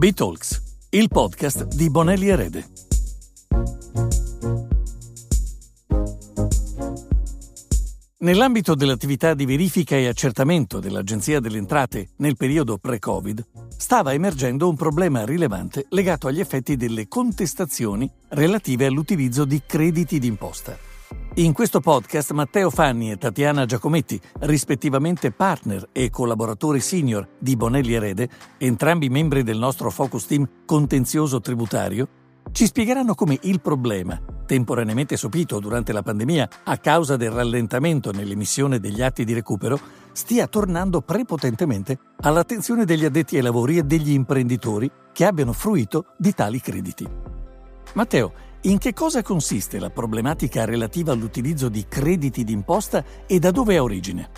[0.00, 2.66] B-Talks, il podcast di Bonelli Erede.
[8.20, 14.76] Nell'ambito dell'attività di verifica e accertamento dell'Agenzia delle Entrate nel periodo pre-Covid, stava emergendo un
[14.76, 20.89] problema rilevante legato agli effetti delle contestazioni relative all'utilizzo di crediti d'imposta.
[21.34, 27.94] In questo podcast Matteo Fanni e Tatiana Giacometti, rispettivamente partner e collaboratori senior di Bonelli
[27.94, 28.28] Erede,
[28.58, 32.08] entrambi membri del nostro focus team contenzioso tributario,
[32.52, 38.80] ci spiegheranno come il problema, temporaneamente sopito durante la pandemia a causa del rallentamento nell'emissione
[38.80, 39.78] degli atti di recupero,
[40.12, 46.34] stia tornando prepotentemente all'attenzione degli addetti ai lavori e degli imprenditori che abbiano fruito di
[46.34, 47.08] tali crediti.
[47.94, 48.32] Matteo,
[48.62, 53.82] in che cosa consiste la problematica relativa all'utilizzo di crediti d'imposta e da dove ha
[53.82, 54.28] origine?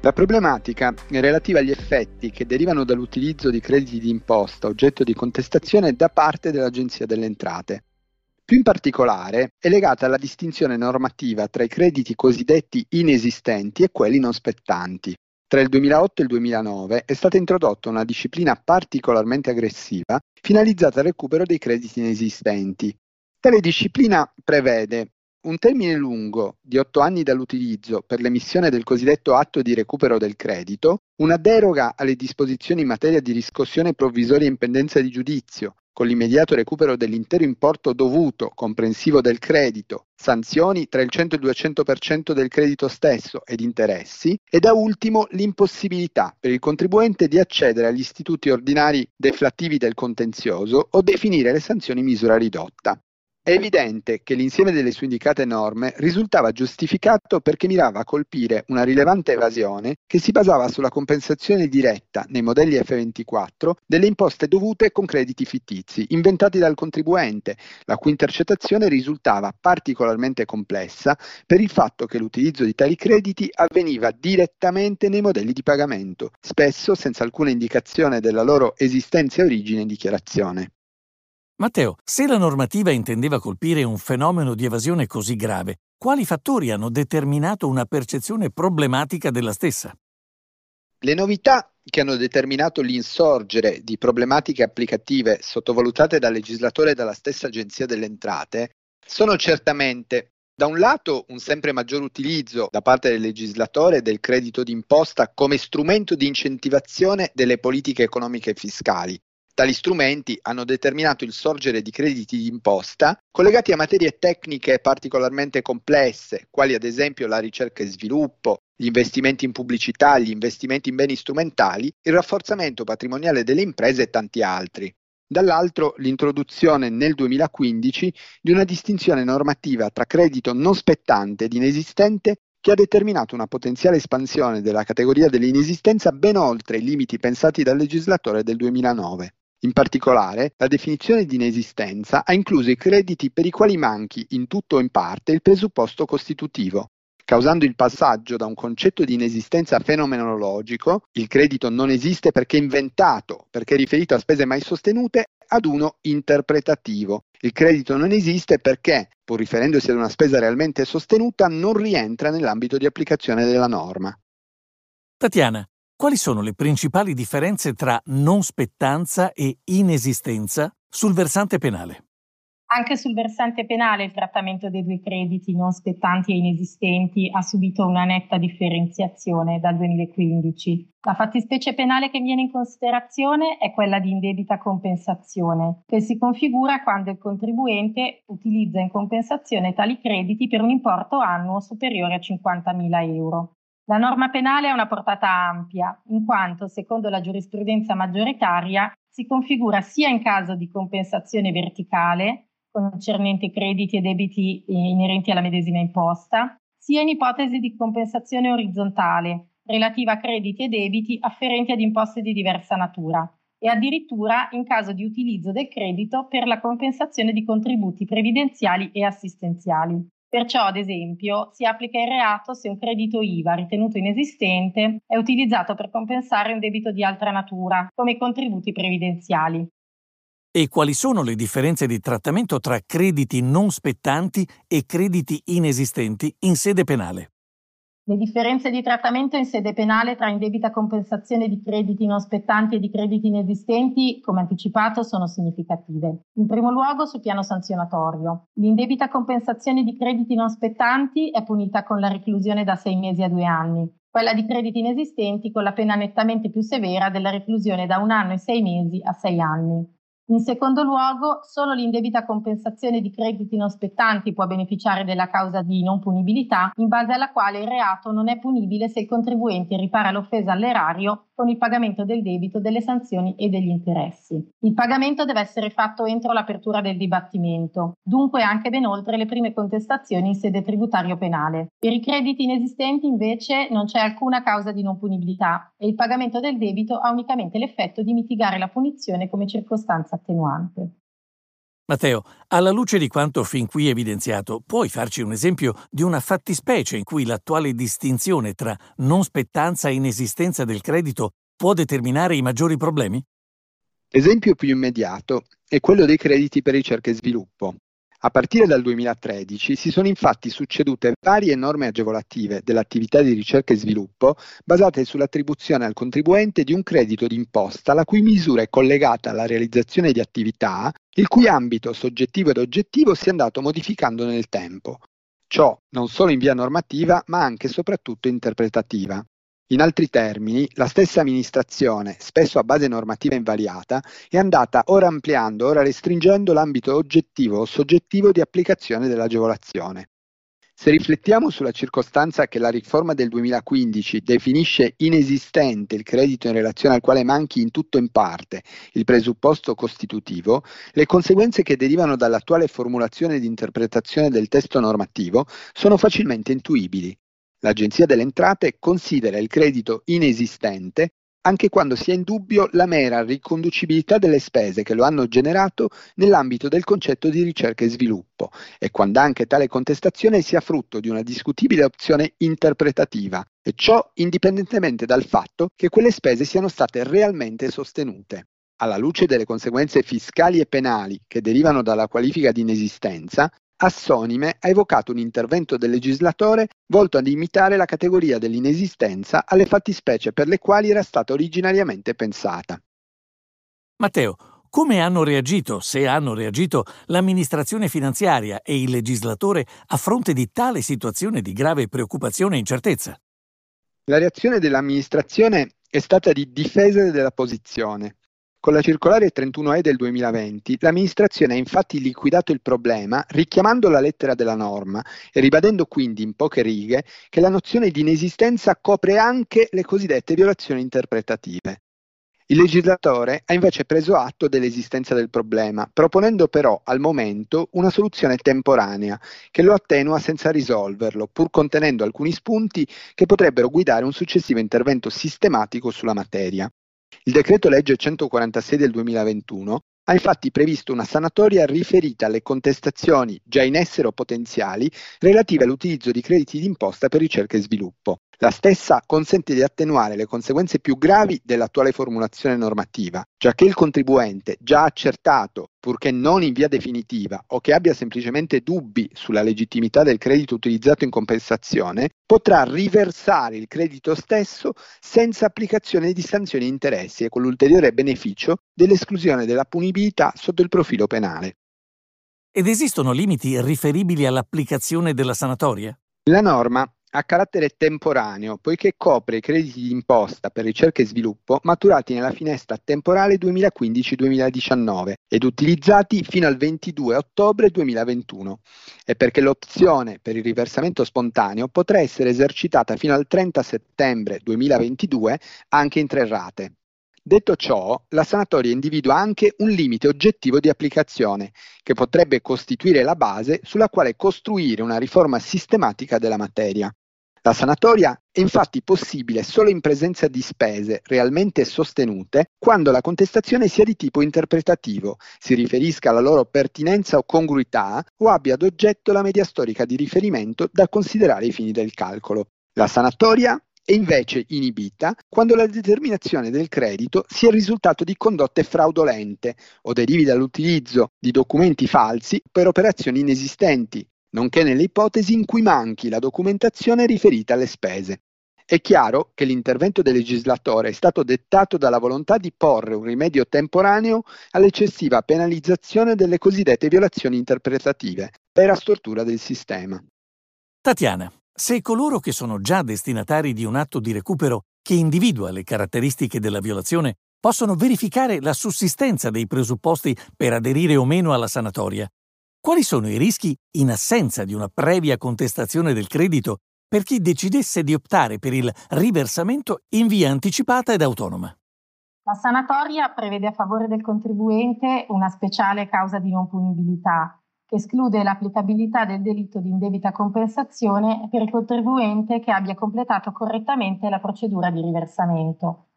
[0.00, 5.92] La problematica è relativa agli effetti che derivano dall'utilizzo di crediti d'imposta oggetto di contestazione
[5.92, 7.84] da parte dell'Agenzia delle Entrate.
[8.42, 14.18] Più in particolare è legata alla distinzione normativa tra i crediti cosiddetti inesistenti e quelli
[14.18, 15.14] non spettanti.
[15.46, 21.06] Tra il 2008 e il 2009 è stata introdotta una disciplina particolarmente aggressiva finalizzata al
[21.06, 22.96] recupero dei crediti inesistenti,
[23.42, 25.12] Tale disciplina prevede
[25.46, 30.36] un termine lungo di otto anni dall'utilizzo per l'emissione del cosiddetto atto di recupero del
[30.36, 36.06] credito, una deroga alle disposizioni in materia di riscossione provvisoria in pendenza di giudizio, con
[36.06, 42.32] l'immediato recupero dell'intero importo dovuto, comprensivo del credito, sanzioni tra il 100 e il 200%
[42.32, 48.00] del credito stesso ed interessi, e da ultimo l'impossibilità per il contribuente di accedere agli
[48.00, 53.02] istituti ordinari deflattivi del contenzioso o definire le sanzioni misura ridotta.
[53.42, 58.82] È evidente che l'insieme delle sue indicate norme risultava giustificato perché mirava a colpire una
[58.82, 65.06] rilevante evasione che si basava sulla compensazione diretta nei modelli F24 delle imposte dovute con
[65.06, 71.16] crediti fittizi inventati dal contribuente, la cui intercettazione risultava particolarmente complessa
[71.46, 76.94] per il fatto che l'utilizzo di tali crediti avveniva direttamente nei modelli di pagamento, spesso
[76.94, 80.72] senza alcuna indicazione della loro esistenza e origine in dichiarazione.
[81.60, 86.88] Matteo, se la normativa intendeva colpire un fenomeno di evasione così grave, quali fattori hanno
[86.88, 89.94] determinato una percezione problematica della stessa?
[91.00, 97.48] Le novità che hanno determinato l'insorgere di problematiche applicative sottovalutate dal legislatore e dalla stessa
[97.48, 98.76] Agenzia delle Entrate
[99.06, 104.62] sono certamente da un lato un sempre maggior utilizzo da parte del legislatore del credito
[104.62, 109.20] d'imposta come strumento di incentivazione delle politiche economiche e fiscali,
[109.60, 116.46] Tali strumenti hanno determinato il sorgere di crediti d'imposta collegati a materie tecniche particolarmente complesse,
[116.48, 121.14] quali ad esempio la ricerca e sviluppo, gli investimenti in pubblicità, gli investimenti in beni
[121.14, 124.90] strumentali, il rafforzamento patrimoniale delle imprese e tanti altri.
[125.26, 132.70] Dall'altro l'introduzione nel 2015 di una distinzione normativa tra credito non spettante ed inesistente che
[132.70, 138.42] ha determinato una potenziale espansione della categoria dell'inesistenza ben oltre i limiti pensati dal legislatore
[138.42, 139.34] del 2009.
[139.62, 144.46] In particolare, la definizione di inesistenza ha incluso i crediti per i quali manchi, in
[144.46, 146.92] tutto o in parte, il presupposto costitutivo,
[147.30, 153.46] causando il passaggio da un concetto di inesistenza fenomenologico, il credito non esiste perché inventato,
[153.50, 157.24] perché riferito a spese mai sostenute, ad uno interpretativo.
[157.40, 162.78] Il credito non esiste perché, pur riferendosi ad una spesa realmente sostenuta, non rientra nell'ambito
[162.78, 164.12] di applicazione della norma.
[165.16, 165.68] Tatiana,
[166.00, 172.04] quali sono le principali differenze tra non spettanza e inesistenza sul versante penale?
[172.72, 177.86] Anche sul versante penale il trattamento dei due crediti non spettanti e inesistenti ha subito
[177.86, 180.88] una netta differenziazione dal 2015.
[181.02, 186.82] La fattispecie penale che viene in considerazione è quella di indebita compensazione, che si configura
[186.82, 193.14] quando il contribuente utilizza in compensazione tali crediti per un importo annuo superiore a 50.000
[193.14, 193.56] euro.
[193.90, 199.80] La norma penale ha una portata ampia, in quanto, secondo la giurisprudenza maggioritaria, si configura
[199.80, 207.00] sia in caso di compensazione verticale, concernente crediti e debiti inerenti alla medesima imposta, sia
[207.00, 212.76] in ipotesi di compensazione orizzontale, relativa a crediti e debiti afferenti ad imposte di diversa
[212.76, 213.28] natura,
[213.58, 219.02] e addirittura in caso di utilizzo del credito per la compensazione di contributi previdenziali e
[219.02, 220.06] assistenziali.
[220.30, 225.74] Perciò, ad esempio, si applica il reato se un credito IVA ritenuto inesistente è utilizzato
[225.74, 229.66] per compensare un debito di altra natura, come i contributi previdenziali.
[230.52, 236.54] E quali sono le differenze di trattamento tra crediti non spettanti e crediti inesistenti in
[236.54, 237.32] sede penale?
[238.10, 242.80] Le differenze di trattamento in sede penale tra indebita compensazione di crediti non spettanti e
[242.80, 246.22] di crediti inesistenti, come anticipato, sono significative.
[246.32, 248.48] In primo luogo sul piano sanzionatorio.
[248.54, 253.28] L'indebita compensazione di crediti non spettanti è punita con la reclusione da sei mesi a
[253.28, 257.98] due anni, quella di crediti inesistenti con la pena nettamente più severa della reclusione da
[257.98, 259.86] un anno e sei mesi a sei anni.
[260.30, 265.82] In secondo luogo, solo l'indebita compensazione di crediti non spettanti può beneficiare della causa di
[265.82, 270.12] non punibilità, in base alla quale il reato non è punibile se il contribuente ripara
[270.12, 274.34] l'offesa all'erario con il pagamento del debito, delle sanzioni e degli interessi.
[274.60, 279.52] Il pagamento deve essere fatto entro l'apertura del dibattimento, dunque anche ben oltre le prime
[279.52, 281.72] contestazioni in sede tributario penale.
[281.76, 286.38] Per i crediti inesistenti invece non c'è alcuna causa di non punibilità e il pagamento
[286.38, 290.90] del debito ha unicamente l'effetto di mitigare la punizione come circostanza attenuante.
[291.90, 296.96] Matteo, alla luce di quanto fin qui evidenziato, puoi farci un esempio di una fattispecie
[296.96, 302.76] in cui l'attuale distinzione tra non spettanza e inesistenza del credito può determinare i maggiori
[302.76, 303.20] problemi?
[304.12, 307.74] L'esempio più immediato è quello dei crediti per ricerca e sviluppo.
[308.22, 313.78] A partire dal 2013 si sono infatti succedute varie norme agevolative dell'attività di ricerca e
[313.78, 319.46] sviluppo basate sull'attribuzione al contribuente di un credito d'imposta la cui misura è collegata alla
[319.46, 324.98] realizzazione di attività il cui ambito soggettivo ed oggettivo si è andato modificando nel tempo.
[325.46, 329.24] Ciò non solo in via normativa ma anche e soprattutto interpretativa.
[329.72, 335.68] In altri termini, la stessa amministrazione, spesso a base normativa invariata, è andata ora ampliando,
[335.68, 340.08] ora restringendo l'ambito oggettivo o soggettivo di applicazione dell'agevolazione.
[340.74, 346.96] Se riflettiamo sulla circostanza che la riforma del 2015 definisce inesistente il credito in relazione
[346.96, 348.62] al quale manchi in tutto o in parte
[348.94, 350.64] il presupposto costitutivo,
[350.94, 357.16] le conseguenze che derivano dall'attuale formulazione di interpretazione del testo normativo sono facilmente intuibili.
[357.60, 361.12] L'Agenzia delle Entrate considera il credito inesistente
[361.42, 366.68] anche quando sia in dubbio la mera riconducibilità delle spese che lo hanno generato nell'ambito
[366.68, 371.22] del concetto di ricerca e sviluppo e quando anche tale contestazione sia frutto di una
[371.22, 378.48] discutibile opzione interpretativa e ciò indipendentemente dal fatto che quelle spese siano state realmente sostenute.
[378.76, 383.50] Alla luce delle conseguenze fiscali e penali che derivano dalla qualifica di inesistenza,
[383.82, 390.32] Assonime ha evocato un intervento del legislatore volto ad imitare la categoria dell'inesistenza alle fattispecie
[390.32, 392.78] per le quali era stata originariamente pensata.
[393.96, 394.36] Matteo,
[394.68, 400.82] come hanno reagito, se hanno reagito, l'amministrazione finanziaria e il legislatore a fronte di tale
[400.82, 403.18] situazione di grave preoccupazione e incertezza?
[404.04, 408.16] La reazione dell'amministrazione è stata di difesa della posizione,
[408.60, 414.34] con la circolare 31E del 2020, l'amministrazione ha infatti liquidato il problema richiamando la lettera
[414.34, 415.02] della norma
[415.32, 420.34] e ribadendo quindi in poche righe che la nozione di inesistenza copre anche le cosiddette
[420.34, 421.80] violazioni interpretative.
[422.50, 428.36] Il legislatore ha invece preso atto dell'esistenza del problema, proponendo però al momento una soluzione
[428.36, 429.18] temporanea
[429.50, 435.08] che lo attenua senza risolverlo, pur contenendo alcuni spunti che potrebbero guidare un successivo intervento
[435.08, 436.70] sistematico sulla materia.
[437.24, 443.64] Il decreto legge 146 del 2021 ha infatti previsto una sanatoria riferita alle contestazioni già
[443.64, 448.20] in essere o potenziali relative all'utilizzo di crediti d'imposta per ricerca e sviluppo.
[448.42, 454.56] La stessa consente di attenuare le conseguenze più gravi dell'attuale formulazione normativa, giacché il contribuente
[454.58, 460.16] già accertato, purché non in via definitiva, o che abbia semplicemente dubbi sulla legittimità del
[460.16, 467.24] credito utilizzato in compensazione, potrà riversare il credito stesso senza applicazione di sanzioni e interessi
[467.24, 471.56] e con l'ulteriore beneficio dell'esclusione della punibilità sotto il profilo penale.
[472.50, 475.94] Ed esistono limiti riferibili all'applicazione della sanatoria?
[476.30, 482.14] La norma ha carattere temporaneo poiché copre i crediti d'imposta per ricerca e sviluppo maturati
[482.14, 488.60] nella finestra temporale 2015-2019 ed utilizzati fino al 22 ottobre 2021
[489.04, 495.38] e perché l'opzione per il riversamento spontaneo potrà essere esercitata fino al 30 settembre 2022
[495.70, 496.74] anche in tre rate.
[497.22, 501.52] Detto ciò, la sanatoria individua anche un limite oggettivo di applicazione,
[501.82, 506.92] che potrebbe costituire la base sulla quale costruire una riforma sistematica della materia.
[507.42, 513.66] La sanatoria è infatti possibile solo in presenza di spese realmente sostenute quando la contestazione
[513.66, 519.12] sia di tipo interpretativo, si riferisca alla loro pertinenza o congruità o abbia ad oggetto
[519.12, 522.48] la media storica di riferimento da considerare ai fini del calcolo.
[522.74, 528.64] La sanatoria è invece inibita quando la determinazione del credito sia il risultato di condotte
[528.64, 535.62] fraudolente o derivi dall'utilizzo di documenti falsi per operazioni inesistenti, nonché nelle ipotesi in cui
[535.62, 538.22] manchi la documentazione riferita alle spese.
[538.70, 543.44] È chiaro che l'intervento del legislatore è stato dettato dalla volontà di porre un rimedio
[543.48, 550.00] temporaneo all'eccessiva penalizzazione delle cosiddette violazioni interpretative, vera stortura del sistema.
[550.80, 555.64] Tatiana, se coloro che sono già destinatari di un atto di recupero che individua le
[555.64, 562.08] caratteristiche della violazione possono verificare la sussistenza dei presupposti per aderire o meno alla sanatoria,
[562.60, 567.82] quali sono i rischi in assenza di una previa contestazione del credito per chi decidesse
[567.82, 571.54] di optare per il riversamento in via anticipata ed autonoma.
[572.22, 578.22] La sanatoria prevede a favore del contribuente una speciale causa di non punibilità che esclude
[578.24, 584.70] l'applicabilità del delitto di indebita compensazione per il contribuente che abbia completato correttamente la procedura
[584.70, 585.89] di riversamento.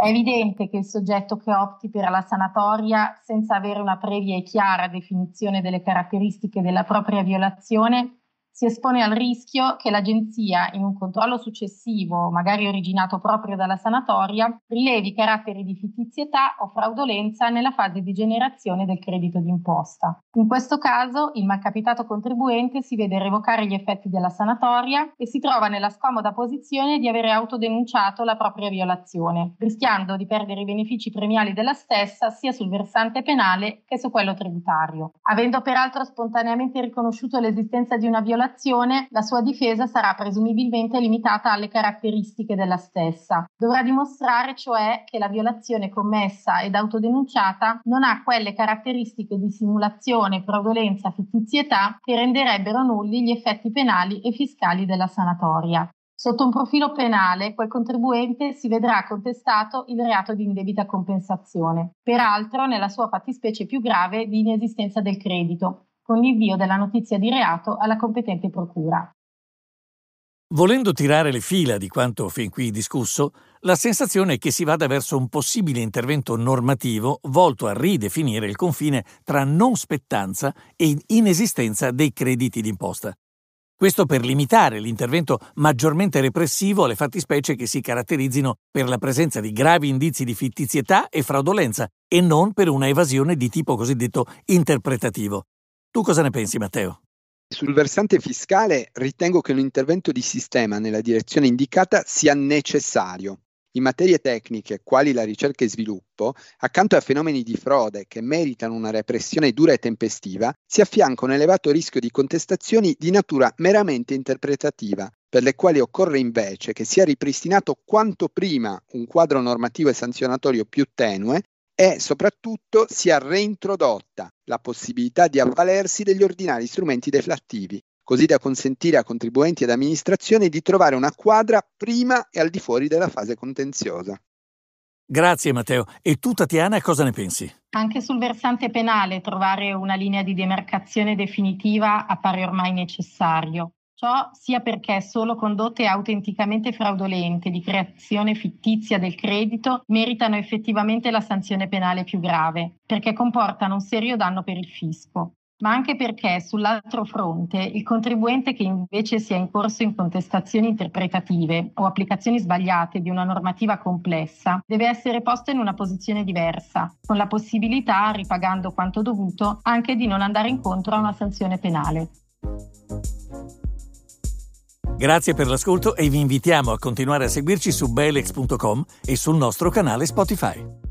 [0.00, 4.44] È evidente che il soggetto che opti per la sanatoria senza avere una previa e
[4.44, 8.17] chiara definizione delle caratteristiche della propria violazione
[8.58, 14.52] si espone al rischio che l'agenzia, in un controllo successivo, magari originato proprio dalla sanatoria,
[14.66, 20.20] rilevi caratteri di fittizietà o fraudolenza nella fase di generazione del credito d'imposta.
[20.32, 25.38] In questo caso, il malcapitato contribuente si vede revocare gli effetti della sanatoria e si
[25.38, 31.12] trova nella scomoda posizione di avere autodenunciato la propria violazione, rischiando di perdere i benefici
[31.12, 35.12] premiali della stessa sia sul versante penale che su quello tributario.
[35.30, 41.52] Avendo peraltro spontaneamente riconosciuto l'esistenza di una violazione, violazione, la sua difesa sarà presumibilmente limitata
[41.52, 43.44] alle caratteristiche della stessa.
[43.56, 50.42] Dovrà dimostrare cioè che la violazione commessa ed autodenunciata non ha quelle caratteristiche di simulazione,
[50.42, 55.88] fraudolenza, fittizietà che renderebbero nulli gli effetti penali e fiscali della sanatoria.
[56.20, 62.66] Sotto un profilo penale, quel contribuente si vedrà contestato il reato di indebita compensazione, peraltro
[62.66, 67.76] nella sua fattispecie più grave di inesistenza del credito, con l'invio della notizia di reato
[67.76, 69.14] alla competente procura.
[70.54, 74.86] Volendo tirare le fila di quanto fin qui discusso, la sensazione è che si vada
[74.86, 81.90] verso un possibile intervento normativo volto a ridefinire il confine tra non spettanza e inesistenza
[81.90, 83.12] dei crediti d'imposta.
[83.76, 89.52] Questo per limitare l'intervento maggiormente repressivo alle fattispecie che si caratterizzino per la presenza di
[89.52, 95.44] gravi indizi di fittizietà e fraudolenza e non per una evasione di tipo cosiddetto interpretativo,
[95.98, 97.00] tu cosa ne pensi, Matteo?
[97.52, 103.40] Sul versante fiscale ritengo che un intervento di sistema nella direzione indicata sia necessario.
[103.72, 108.74] In materie tecniche, quali la ricerca e sviluppo, accanto a fenomeni di frode che meritano
[108.74, 114.14] una repressione dura e tempestiva, si affianca un elevato rischio di contestazioni di natura meramente
[114.14, 119.94] interpretativa, per le quali occorre invece che sia ripristinato quanto prima un quadro normativo e
[119.94, 121.42] sanzionatorio più tenue
[121.80, 128.96] e soprattutto sia reintrodotta la possibilità di avvalersi degli ordinari strumenti deflattivi, così da consentire
[128.96, 133.36] a contribuenti ed amministrazioni di trovare una quadra prima e al di fuori della fase
[133.36, 134.20] contenziosa.
[135.06, 135.84] Grazie Matteo.
[136.02, 137.48] E tu Tatiana cosa ne pensi?
[137.70, 143.74] Anche sul versante penale trovare una linea di demarcazione definitiva appare ormai necessario.
[144.00, 151.20] Ciò sia perché solo condotte autenticamente fraudolente di creazione fittizia del credito meritano effettivamente la
[151.20, 156.40] sanzione penale più grave, perché comportano un serio danno per il fisco ma anche perché
[156.40, 163.00] sull'altro fronte il contribuente che invece sia in corso in contestazioni interpretative o applicazioni sbagliate
[163.00, 168.70] di una normativa complessa deve essere posto in una posizione diversa, con la possibilità, ripagando
[168.70, 172.08] quanto dovuto, anche di non andare incontro a una sanzione penale.
[174.98, 179.70] Grazie per l'ascolto e vi invitiamo a continuare a seguirci su belex.com e sul nostro
[179.70, 180.87] canale Spotify.